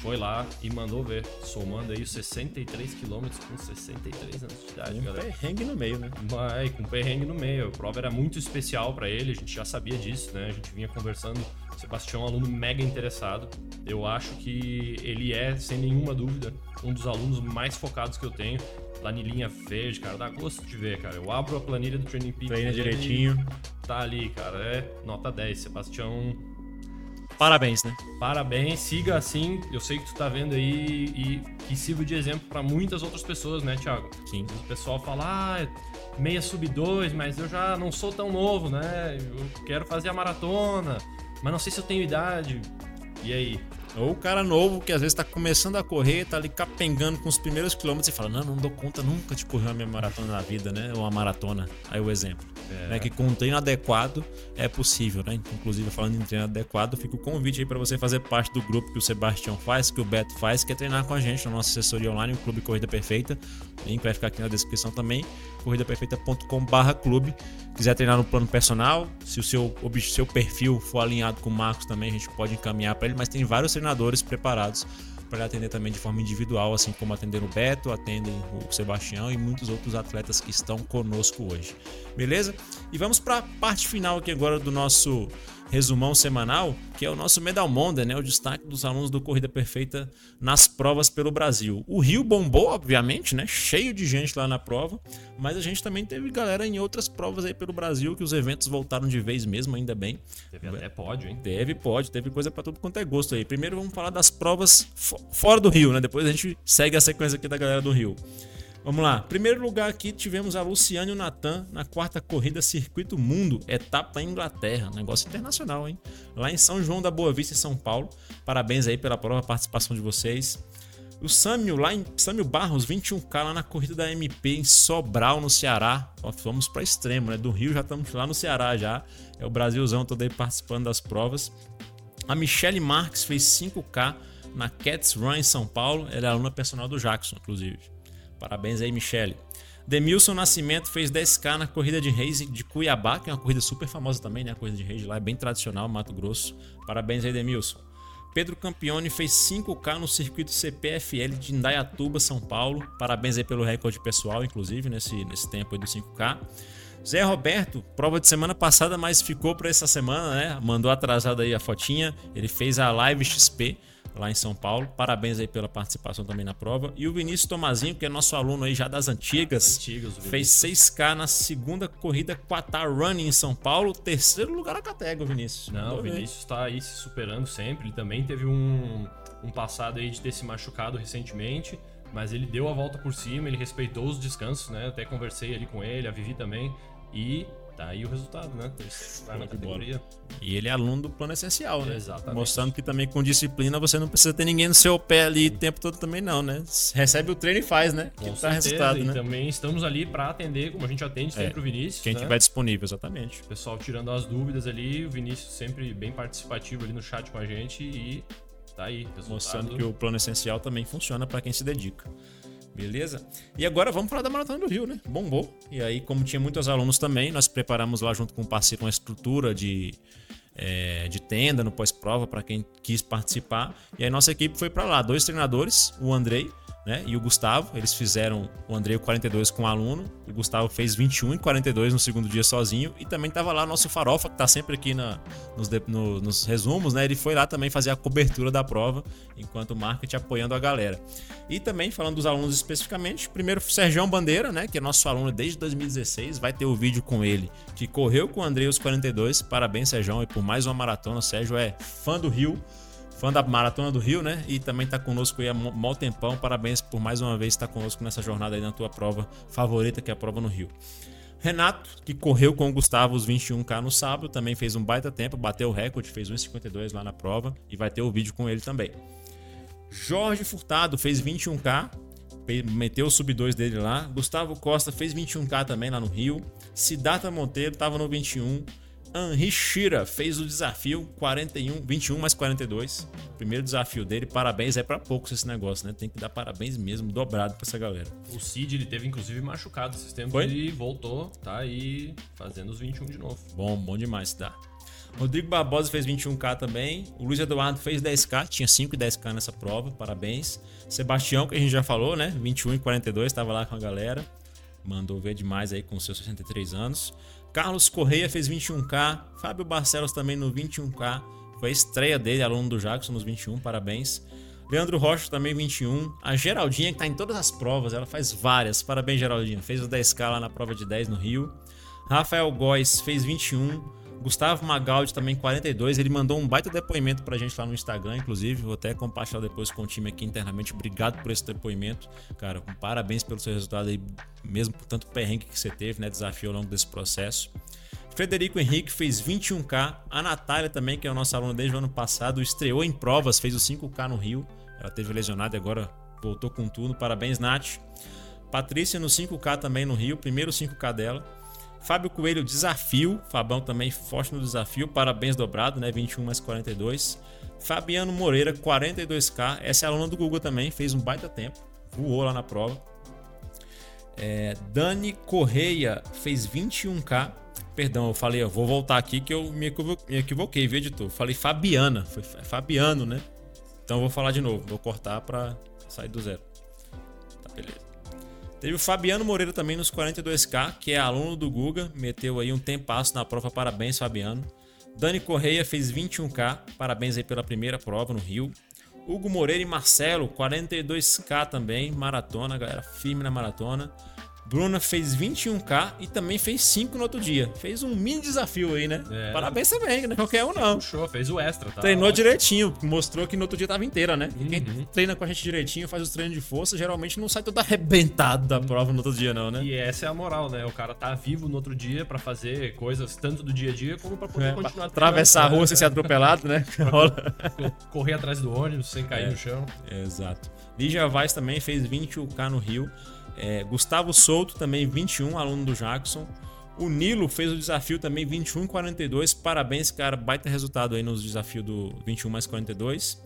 [0.00, 4.98] foi lá e mandou ver, somando aí os 63 quilômetros com 63 anos de idade,
[4.98, 5.24] Um galera.
[5.24, 6.10] perrengue no meio, né?
[6.30, 7.68] Mas com perrengue no meio.
[7.68, 10.48] A prova era muito especial pra ele, a gente já sabia disso, né?
[10.48, 11.40] A gente vinha conversando.
[11.74, 13.48] O Sebastião é um aluno mega interessado.
[13.86, 16.52] Eu acho que ele é, sem nenhuma dúvida,
[16.84, 18.60] um dos alunos mais focados que eu tenho.
[19.02, 21.16] Planilhinha verde, cara, dá gosto de ver, cara.
[21.16, 22.48] Eu abro a planilha do Training Peaks.
[22.48, 23.46] Treina dele, direitinho.
[23.86, 24.58] Tá ali, cara.
[24.58, 25.58] É nota 10.
[25.58, 26.34] Sebastião
[27.38, 27.92] Parabéns, né?
[28.20, 29.60] Parabéns, siga assim.
[29.72, 33.22] Eu sei que tu tá vendo aí e que sirva de exemplo pra muitas outras
[33.22, 34.08] pessoas, né, Thiago?
[34.26, 34.46] Sim.
[34.64, 39.18] O pessoal fala, ah, meia sub 2, mas eu já não sou tão novo, né?
[39.18, 40.98] Eu quero fazer a maratona,
[41.42, 42.60] mas não sei se eu tenho idade.
[43.24, 43.60] E aí?
[43.96, 47.28] Ou o cara novo que às vezes tá começando a correr, tá ali capengando com
[47.28, 50.32] os primeiros quilômetros e fala: Não, não dou conta nunca de correr uma minha maratona
[50.32, 50.92] na vida, né?
[50.94, 51.68] Ou uma maratona.
[51.90, 52.51] Aí o exemplo.
[52.88, 52.98] Né?
[52.98, 54.24] Que com um treino adequado
[54.56, 55.34] é possível, né?
[55.34, 58.92] Inclusive, falando em treino adequado, fica o convite aí para você fazer parte do grupo
[58.92, 61.52] que o Sebastião faz, que o Beto faz, que é treinar com a gente na
[61.52, 63.38] nossa assessoria online, o Clube Corrida Perfeita.
[63.84, 65.24] O link vai ficar aqui na descrição também,
[65.64, 67.34] corridaperfeita.com.br clube.
[67.74, 71.86] Quiser treinar no plano personal, se o seu, seu perfil for alinhado com o Marcos
[71.86, 74.86] também, a gente pode encaminhar para ele, mas tem vários treinadores preparados
[75.32, 79.38] para atender também de forma individual, assim como atender o Beto, atendem o Sebastião e
[79.38, 81.74] muitos outros atletas que estão conosco hoje.
[82.14, 82.54] Beleza?
[82.92, 85.26] E vamos para a parte final aqui agora do nosso
[85.72, 88.14] resumão semanal, que é o nosso Medal Monday, né?
[88.14, 90.06] O destaque dos alunos do Corrida Perfeita
[90.38, 91.82] nas provas pelo Brasil.
[91.88, 93.46] O Rio bombou, obviamente, né?
[93.46, 95.00] Cheio de gente lá na prova,
[95.38, 98.68] mas a gente também teve galera em outras provas aí pelo Brasil que os eventos
[98.68, 100.18] voltaram de vez mesmo, ainda bem.
[100.50, 101.38] Teve até pódio, hein?
[101.42, 103.42] Teve, pode, teve coisa pra tudo quanto é gosto aí.
[103.42, 106.02] Primeiro vamos falar das provas fo- fora do Rio, né?
[106.02, 108.14] Depois a gente segue a sequência aqui da galera do Rio.
[108.84, 109.20] Vamos lá.
[109.20, 114.20] Primeiro lugar aqui tivemos a Luciane e o Natan na quarta corrida Circuito Mundo, etapa
[114.20, 114.90] Inglaterra.
[114.92, 115.96] Negócio internacional, hein?
[116.34, 118.10] Lá em São João da Boa Vista, em São Paulo.
[118.44, 120.58] Parabéns aí pela prova, participação de vocês.
[121.20, 125.48] O Sâmio, lá em Sâmio Barros, 21K lá na corrida da MP em Sobral, no
[125.48, 126.12] Ceará.
[126.20, 127.36] Ó, Vamos para extremo, né?
[127.36, 129.04] Do Rio já estamos lá no Ceará já.
[129.38, 131.52] É o Brasilzão todo aí participando das provas.
[132.26, 134.16] A Michelle Marques fez 5K
[134.56, 136.08] na Cats Run em São Paulo.
[136.10, 137.91] Ela é aluna personal do Jackson, inclusive.
[138.42, 139.36] Parabéns aí, Michelle.
[139.86, 143.86] Demilson Nascimento fez 10K na corrida de reis de Cuiabá, que é uma corrida super
[143.86, 144.50] famosa também, né?
[144.50, 146.56] A corrida de reis de lá é bem tradicional, Mato Grosso.
[146.84, 147.78] Parabéns aí, Demilson.
[148.34, 152.84] Pedro Campione fez 5K no circuito CPFL de Indaiatuba, São Paulo.
[152.98, 156.38] Parabéns aí pelo recorde pessoal, inclusive, nesse, nesse tempo aí do 5K.
[157.06, 160.58] Zé Roberto, prova de semana passada, mas ficou para essa semana, né?
[160.60, 162.12] Mandou atrasado aí a fotinha.
[162.34, 163.78] Ele fez a Live XP
[164.14, 164.88] lá em São Paulo.
[164.96, 166.92] Parabéns aí pela participação também na prova.
[166.96, 170.48] E o Vinícius Tomazinho, que é nosso aluno aí já das antigas, Antigas, o fez
[170.48, 173.92] 6K na segunda corrida Quatar Running em São Paulo.
[173.92, 175.68] Terceiro lugar na categoria, Vinícius.
[175.68, 176.02] Não, Mandou o.
[176.02, 177.86] Vinícius tá aí se superando sempre.
[177.86, 179.06] Ele também teve um,
[179.42, 181.78] um passado aí de ter se machucado recentemente.
[182.12, 184.88] Mas ele deu a volta por cima, ele respeitou os descansos, né?
[184.88, 186.70] Até conversei ali com ele, a Vivi também.
[187.12, 187.46] E
[187.82, 188.70] tá aí o resultado, né?
[189.20, 189.48] Lugar na bola.
[189.48, 190.02] categoria.
[190.40, 191.96] E ele é aluno do plano essencial, né?
[191.96, 192.34] Exatamente.
[192.34, 195.58] Mostrando que também com disciplina você não precisa ter ninguém no seu pé ali o
[195.58, 196.62] tempo todo também, não, né?
[196.94, 198.12] Recebe o treino e faz, né?
[198.16, 199.12] Com que dá certeza, resultado, e né?
[199.12, 202.02] também estamos ali para atender, como a gente atende sempre o Vinícius.
[202.02, 202.20] Quem né?
[202.20, 203.42] tiver disponível, exatamente.
[203.42, 207.38] O pessoal tirando as dúvidas ali, o Vinícius sempre bem participativo ali no chat com
[207.38, 208.24] a gente e
[208.76, 209.02] tá aí.
[209.02, 209.28] Resultado.
[209.28, 212.08] Mostrando que o plano essencial também funciona para quem se dedica.
[212.74, 213.26] Beleza?
[213.56, 215.00] E agora vamos falar da Maratona do Rio, né?
[215.06, 215.58] Bombou.
[215.70, 218.90] E aí, como tinha muitos alunos também, nós preparamos lá junto com o parceiro uma
[218.90, 219.94] estrutura de,
[220.56, 223.76] é, de tenda no pós-prova para quem quis participar.
[223.98, 225.02] E aí nossa equipe foi para lá.
[225.02, 226.50] Dois treinadores, o Andrei
[226.86, 227.76] né, e o Gustavo.
[227.76, 230.04] Eles fizeram o Andrei o 42 com o aluno.
[230.28, 232.94] O Gustavo fez 21 e 42 no segundo dia sozinho.
[232.98, 235.20] E também tava lá nosso Farofa, que tá sempre aqui na,
[235.56, 237.04] nos, no- nos resumos, né?
[237.04, 239.04] Ele foi lá também fazer a cobertura da prova,
[239.36, 241.00] enquanto o marketing apoiando a galera.
[241.48, 244.66] E também, falando dos alunos especificamente, primeiro o Sergião Bandeira, né?
[244.66, 246.38] Que é nosso aluno desde 2016.
[246.38, 249.42] Vai ter o vídeo com ele, que correu com o Andrei os 42.
[249.42, 251.18] Parabéns, Sergião, e por mais uma maratona.
[251.18, 252.58] O Sérgio é fã do Rio
[253.22, 254.44] fã da Maratona do Rio, né?
[254.48, 256.36] E também tá conosco aí há mó tempão.
[256.36, 260.10] Parabéns por mais uma vez estar conosco nessa jornada aí na tua prova favorita, que
[260.10, 260.66] é a prova no Rio.
[261.38, 265.36] Renato, que correu com o Gustavo os 21K no sábado, também fez um baita tempo,
[265.36, 268.60] bateu o recorde, fez 1,52 lá na prova e vai ter o vídeo com ele
[268.60, 268.90] também.
[269.88, 271.90] Jorge Furtado fez 21K,
[272.44, 274.00] pe- meteu o sub 2 dele lá.
[274.12, 276.42] Gustavo Costa fez 21K também lá no Rio.
[276.74, 278.64] Siddhartha Monteiro tava no 21.
[279.14, 283.06] Henri Shira fez o desafio 41, 21 mais 42.
[283.36, 284.26] Primeiro desafio dele.
[284.26, 285.92] Parabéns, é pra poucos esse negócio, né?
[285.92, 288.08] Tem que dar parabéns mesmo, dobrado pra essa galera.
[288.32, 290.46] O Cid, ele teve inclusive machucado esses tempos Foi?
[290.46, 293.38] e voltou, tá aí fazendo os 21 de novo.
[293.54, 294.54] Bom, bom demais, dá.
[295.18, 297.04] Rodrigo Barbosa fez 21K também.
[297.18, 300.58] O Luiz Eduardo fez 10K, tinha 5 e 10K nessa prova, parabéns.
[300.88, 302.34] Sebastião, que a gente já falou, né?
[302.40, 304.24] 21 e 42, estava lá com a galera.
[304.84, 307.14] Mandou ver demais aí com seus 63 anos.
[307.52, 309.20] Carlos Correia fez 21K.
[309.40, 311.22] Fábio Barcelos também no 21K.
[311.60, 314.22] Foi a estreia dele, aluno do Jackson nos 21, parabéns.
[314.70, 316.10] Leandro Rocha também 21.
[316.22, 318.82] A Geraldinha, que tá em todas as provas, ela faz várias.
[318.82, 319.60] Parabéns, Geraldinha.
[319.60, 321.52] Fez o 10K lá na prova de 10 no Rio.
[322.08, 323.82] Rafael Góes fez 21.
[324.22, 325.98] Gustavo Magaldi também 42.
[325.98, 328.62] Ele mandou um baita depoimento pra gente lá no Instagram, inclusive.
[328.62, 330.72] Vou até compartilhar depois com o time aqui internamente.
[330.72, 332.08] Obrigado por esse depoimento.
[332.38, 334.00] Cara, parabéns pelo seu resultado aí,
[334.44, 336.08] mesmo por tanto perrengue que você teve, né?
[336.08, 337.50] Desafio ao longo desse processo.
[338.14, 339.96] Frederico Henrique fez 21K.
[340.10, 343.38] A Natália também, que é o nosso aluno desde o ano passado, estreou em provas,
[343.38, 344.46] fez o 5K no Rio.
[344.78, 345.90] Ela teve lesionada e agora
[346.22, 346.94] voltou com tudo.
[346.94, 347.78] Parabéns, Nath.
[348.50, 351.41] Patrícia no 5K também no Rio, primeiro 5K dela.
[351.82, 353.20] Fábio Coelho, desafio.
[353.28, 354.86] Fabão também forte no desafio.
[354.88, 355.90] Parabéns dobrado, né?
[355.90, 357.18] 21 mais 42.
[357.60, 359.58] Fabiano Moreira, 42K.
[359.62, 361.58] Essa é aluna do Google também, fez um baita tempo.
[361.90, 362.80] Voou lá na prova.
[364.16, 367.32] É, Dani Correia fez 21K.
[367.74, 371.08] Perdão, eu falei, eu vou voltar aqui que eu me equivo- me equivoquei, viu, editor?
[371.08, 373.20] Falei Fabiana, foi Fa- Fabiano, né?
[373.84, 375.56] Então eu vou falar de novo, vou cortar pra
[375.88, 376.40] sair do zero.
[377.42, 377.91] Tá, beleza.
[378.62, 382.58] Teve o Fabiano Moreira também nos 42K, que é aluno do Guga, meteu aí um
[382.60, 384.46] tempasso na prova, parabéns Fabiano.
[384.96, 388.52] Dani Correia fez 21K, parabéns aí pela primeira prova no Rio.
[389.04, 393.92] Hugo Moreira e Marcelo, 42K também, maratona, galera, firme na maratona.
[394.52, 397.50] Bruna fez 21K e também fez 5 no outro dia.
[397.56, 399.02] Fez um mini desafio aí, né?
[399.10, 399.32] É.
[399.32, 400.74] Parabéns também, não é qualquer um não.
[400.74, 401.80] Puxou, fez o extra, tá?
[401.80, 402.16] Treinou Ótimo.
[402.16, 404.28] direitinho, mostrou que no outro dia tava inteira, né?
[404.38, 404.84] E Quem Uhum.
[404.92, 408.46] treina com a gente direitinho, faz os treinos de força, geralmente não sai todo arrebentado
[408.46, 409.64] da prova no outro dia, não, né?
[409.64, 410.64] E essa é a moral, né?
[410.66, 413.96] O cara tá vivo no outro dia pra fazer coisas tanto do dia a dia
[413.96, 415.66] como pra poder É, continuar atravessar a treinando, rua né?
[415.68, 416.64] sem ser atropelado, né?
[417.90, 419.30] Correr atrás do ônibus sem cair É.
[419.30, 419.64] no chão.
[419.90, 420.50] Exato.
[420.78, 422.90] Lígia Vaz também fez 21K no Rio.
[423.36, 426.26] É, Gustavo Souto também 21, aluno do Jackson.
[426.78, 429.34] O Nilo fez o desafio também 21 42.
[429.34, 430.16] Parabéns, cara.
[430.16, 433.22] Baita resultado aí nos desafios do 21 mais 42.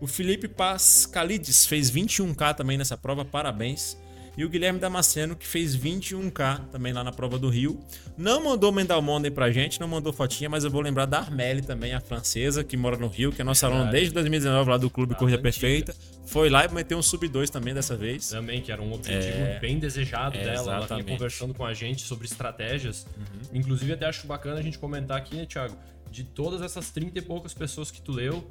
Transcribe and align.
O 0.00 0.06
Felipe 0.06 0.48
Pascalides 0.48 1.66
fez 1.66 1.90
21K 1.90 2.54
também 2.54 2.76
nessa 2.76 2.96
prova. 2.96 3.24
Parabéns. 3.24 3.96
E 4.38 4.44
o 4.44 4.48
Guilherme 4.48 4.78
Damasceno, 4.78 5.34
que 5.34 5.44
fez 5.44 5.76
21K 5.76 6.68
também 6.70 6.92
lá 6.92 7.02
na 7.02 7.10
prova 7.10 7.36
do 7.40 7.48
Rio. 7.48 7.80
Não 8.16 8.40
mandou 8.44 8.70
Mendal 8.70 9.02
Monday 9.02 9.32
pra 9.32 9.50
gente, 9.50 9.80
não 9.80 9.88
mandou 9.88 10.12
fotinha, 10.12 10.48
mas 10.48 10.62
eu 10.62 10.70
vou 10.70 10.80
lembrar 10.80 11.06
da 11.06 11.18
Armelle 11.18 11.60
também, 11.60 11.92
a 11.92 12.00
francesa, 12.00 12.62
que 12.62 12.76
mora 12.76 12.96
no 12.96 13.08
Rio, 13.08 13.32
que 13.32 13.40
é 13.42 13.44
nossa 13.44 13.66
aluna 13.66 13.90
desde 13.90 14.14
2019 14.14 14.70
lá 14.70 14.76
do 14.76 14.88
Clube 14.88 15.14
Ah, 15.14 15.18
Corrida. 15.18 15.42
Perfeita. 15.42 15.92
Foi 16.24 16.48
lá 16.48 16.64
e 16.64 16.72
meteu 16.72 16.96
um 16.96 17.02
sub-2 17.02 17.48
também 17.48 17.74
dessa 17.74 17.96
vez. 17.96 18.28
Também, 18.28 18.62
que 18.62 18.70
era 18.70 18.80
um 18.80 18.92
objetivo 18.92 19.38
É, 19.38 19.58
bem 19.58 19.76
desejado 19.80 20.36
é, 20.36 20.44
dela. 20.44 20.52
Ela 20.52 20.62
vinha 20.62 20.78
exatamente. 20.78 21.06
Uhum. 21.10 21.16
conversando 21.16 21.54
com 21.54 21.66
a 21.66 21.74
gente 21.74 22.02
sobre 22.02 22.26
estratégias. 22.26 23.08
Inclusive, 23.52 23.92
até 23.92 24.06
acho 24.06 24.24
bacana 24.24 24.60
a 24.60 24.62
gente 24.62 24.78
comentar 24.78 25.18
aqui, 25.18 25.34
né, 25.34 25.46
Thiago? 25.46 25.76
De 26.12 26.22
todas 26.22 26.62
essas 26.62 26.90
30 26.90 27.18
e 27.18 27.22
poucas 27.22 27.52
pessoas 27.52 27.90
que 27.90 28.00
tu 28.00 28.12
leu, 28.12 28.48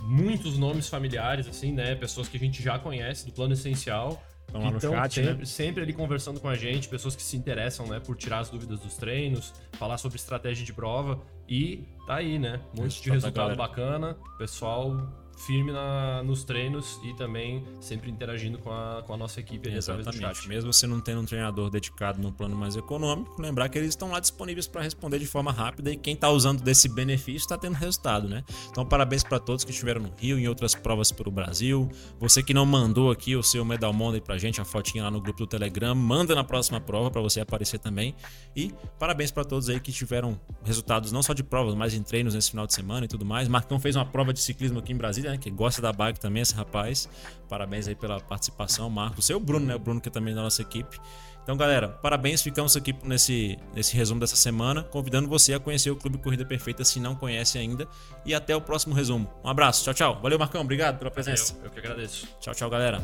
muitos 0.00 0.58
nomes 0.58 0.88
familiares, 0.88 1.46
assim, 1.46 1.72
né? 1.72 1.94
Pessoas 1.94 2.26
que 2.26 2.36
a 2.36 2.40
gente 2.40 2.60
já 2.60 2.80
conhece 2.80 3.26
do 3.26 3.32
plano 3.32 3.52
essencial. 3.52 4.20
Estão 4.50 4.62
lá 4.62 4.70
no 4.70 4.76
Então, 4.78 4.92
chat, 4.92 5.20
né? 5.20 5.26
sempre, 5.28 5.46
sempre 5.46 5.82
ali 5.82 5.92
conversando 5.92 6.40
com 6.40 6.48
a 6.48 6.56
gente, 6.56 6.88
pessoas 6.88 7.14
que 7.14 7.22
se 7.22 7.36
interessam, 7.36 7.86
né, 7.86 8.00
por 8.00 8.16
tirar 8.16 8.40
as 8.40 8.50
dúvidas 8.50 8.80
dos 8.80 8.96
treinos, 8.96 9.54
falar 9.72 9.96
sobre 9.96 10.16
estratégia 10.16 10.64
de 10.64 10.72
prova 10.72 11.20
e 11.48 11.84
tá 12.06 12.16
aí, 12.16 12.38
né? 12.38 12.60
Um 12.74 12.82
monte 12.82 13.00
de 13.00 13.10
Resultado 13.10 13.34
da 13.34 13.48
resultado 13.48 13.56
bacana, 13.56 14.16
pessoal 14.38 15.08
firme 15.46 15.72
na, 15.72 16.22
nos 16.22 16.44
treinos 16.44 17.00
e 17.02 17.14
também 17.14 17.64
sempre 17.80 18.10
interagindo 18.10 18.58
com 18.58 18.70
a, 18.70 19.02
com 19.06 19.14
a 19.14 19.16
nossa 19.16 19.40
equipe 19.40 19.68
ali 19.68 19.78
através 19.78 20.06
do 20.06 20.10
Exatamente. 20.10 20.38
chat. 20.38 20.48
Mesmo 20.48 20.72
você 20.72 20.86
não 20.86 21.00
tendo 21.00 21.20
um 21.20 21.24
treinador 21.24 21.70
dedicado 21.70 22.20
no 22.20 22.32
plano 22.32 22.56
mais 22.56 22.76
econômico, 22.76 23.40
lembrar 23.40 23.68
que 23.68 23.78
eles 23.78 23.90
estão 23.90 24.10
lá 24.10 24.20
disponíveis 24.20 24.66
para 24.66 24.82
responder 24.82 25.18
de 25.18 25.26
forma 25.26 25.52
rápida 25.52 25.90
e 25.90 25.96
quem 25.96 26.14
está 26.14 26.28
usando 26.30 26.62
desse 26.62 26.88
benefício 26.88 27.44
está 27.44 27.56
tendo 27.56 27.74
resultado, 27.74 28.28
né? 28.28 28.44
Então, 28.70 28.84
parabéns 28.84 29.22
para 29.22 29.38
todos 29.38 29.64
que 29.64 29.70
estiveram 29.70 30.02
no 30.02 30.12
Rio 30.16 30.38
e 30.38 30.42
em 30.42 30.48
outras 30.48 30.74
provas 30.74 31.10
pelo 31.10 31.30
Brasil. 31.30 31.88
Você 32.18 32.42
que 32.42 32.52
não 32.52 32.66
mandou 32.66 33.10
aqui 33.10 33.34
o 33.34 33.42
seu 33.42 33.64
Medal 33.64 33.92
Monday 33.92 34.20
pra 34.20 34.36
gente, 34.36 34.60
a 34.60 34.64
fotinha 34.64 35.04
lá 35.04 35.10
no 35.10 35.20
grupo 35.20 35.40
do 35.40 35.46
Telegram, 35.46 35.94
manda 35.94 36.34
na 36.34 36.44
próxima 36.44 36.80
prova 36.80 37.10
para 37.10 37.20
você 37.20 37.40
aparecer 37.40 37.78
também. 37.78 38.14
E 38.54 38.72
parabéns 38.98 39.30
para 39.30 39.44
todos 39.44 39.68
aí 39.68 39.80
que 39.80 39.92
tiveram 39.92 40.38
resultados 40.64 41.12
não 41.12 41.22
só 41.22 41.32
de 41.32 41.42
provas, 41.42 41.74
mas 41.74 41.94
em 41.94 42.02
treinos 42.02 42.34
nesse 42.34 42.50
final 42.50 42.66
de 42.66 42.74
semana 42.74 43.04
e 43.04 43.08
tudo 43.08 43.24
mais. 43.24 43.48
Marcão 43.48 43.78
fez 43.78 43.96
uma 43.96 44.04
prova 44.04 44.32
de 44.32 44.40
ciclismo 44.40 44.78
aqui 44.78 44.92
em 44.92 44.96
Brasília, 44.96 45.29
né? 45.30 45.38
Que 45.38 45.50
gosta 45.50 45.80
da 45.80 45.92
bike 45.92 46.20
também, 46.20 46.42
esse 46.42 46.54
rapaz. 46.54 47.08
Parabéns 47.48 47.88
aí 47.88 47.94
pela 47.94 48.20
participação, 48.20 48.88
Marcos. 48.90 49.26
Seu 49.26 49.40
Bruno, 49.40 49.66
né? 49.66 49.74
O 49.74 49.78
Bruno 49.78 50.00
que 50.00 50.08
é 50.08 50.12
também 50.12 50.34
da 50.34 50.42
nossa 50.42 50.62
equipe. 50.62 50.98
Então, 51.42 51.56
galera, 51.56 51.88
parabéns. 51.88 52.42
Ficamos 52.42 52.76
aqui 52.76 52.94
nesse, 53.02 53.58
nesse 53.74 53.96
resumo 53.96 54.20
dessa 54.20 54.36
semana, 54.36 54.82
convidando 54.82 55.28
você 55.28 55.54
a 55.54 55.58
conhecer 55.58 55.90
o 55.90 55.96
Clube 55.96 56.18
Corrida 56.18 56.44
Perfeita 56.44 56.84
se 56.84 57.00
não 57.00 57.16
conhece 57.16 57.58
ainda. 57.58 57.88
E 58.24 58.34
até 58.34 58.54
o 58.54 58.60
próximo 58.60 58.94
resumo. 58.94 59.28
Um 59.42 59.48
abraço, 59.48 59.84
tchau, 59.84 59.94
tchau. 59.94 60.20
Valeu, 60.22 60.38
Marcão. 60.38 60.60
Obrigado 60.60 60.98
pela 60.98 61.10
presença. 61.10 61.56
Eu, 61.58 61.64
eu 61.64 61.70
que 61.70 61.78
agradeço. 61.78 62.28
Tchau, 62.40 62.54
tchau, 62.54 62.70
galera. 62.70 63.00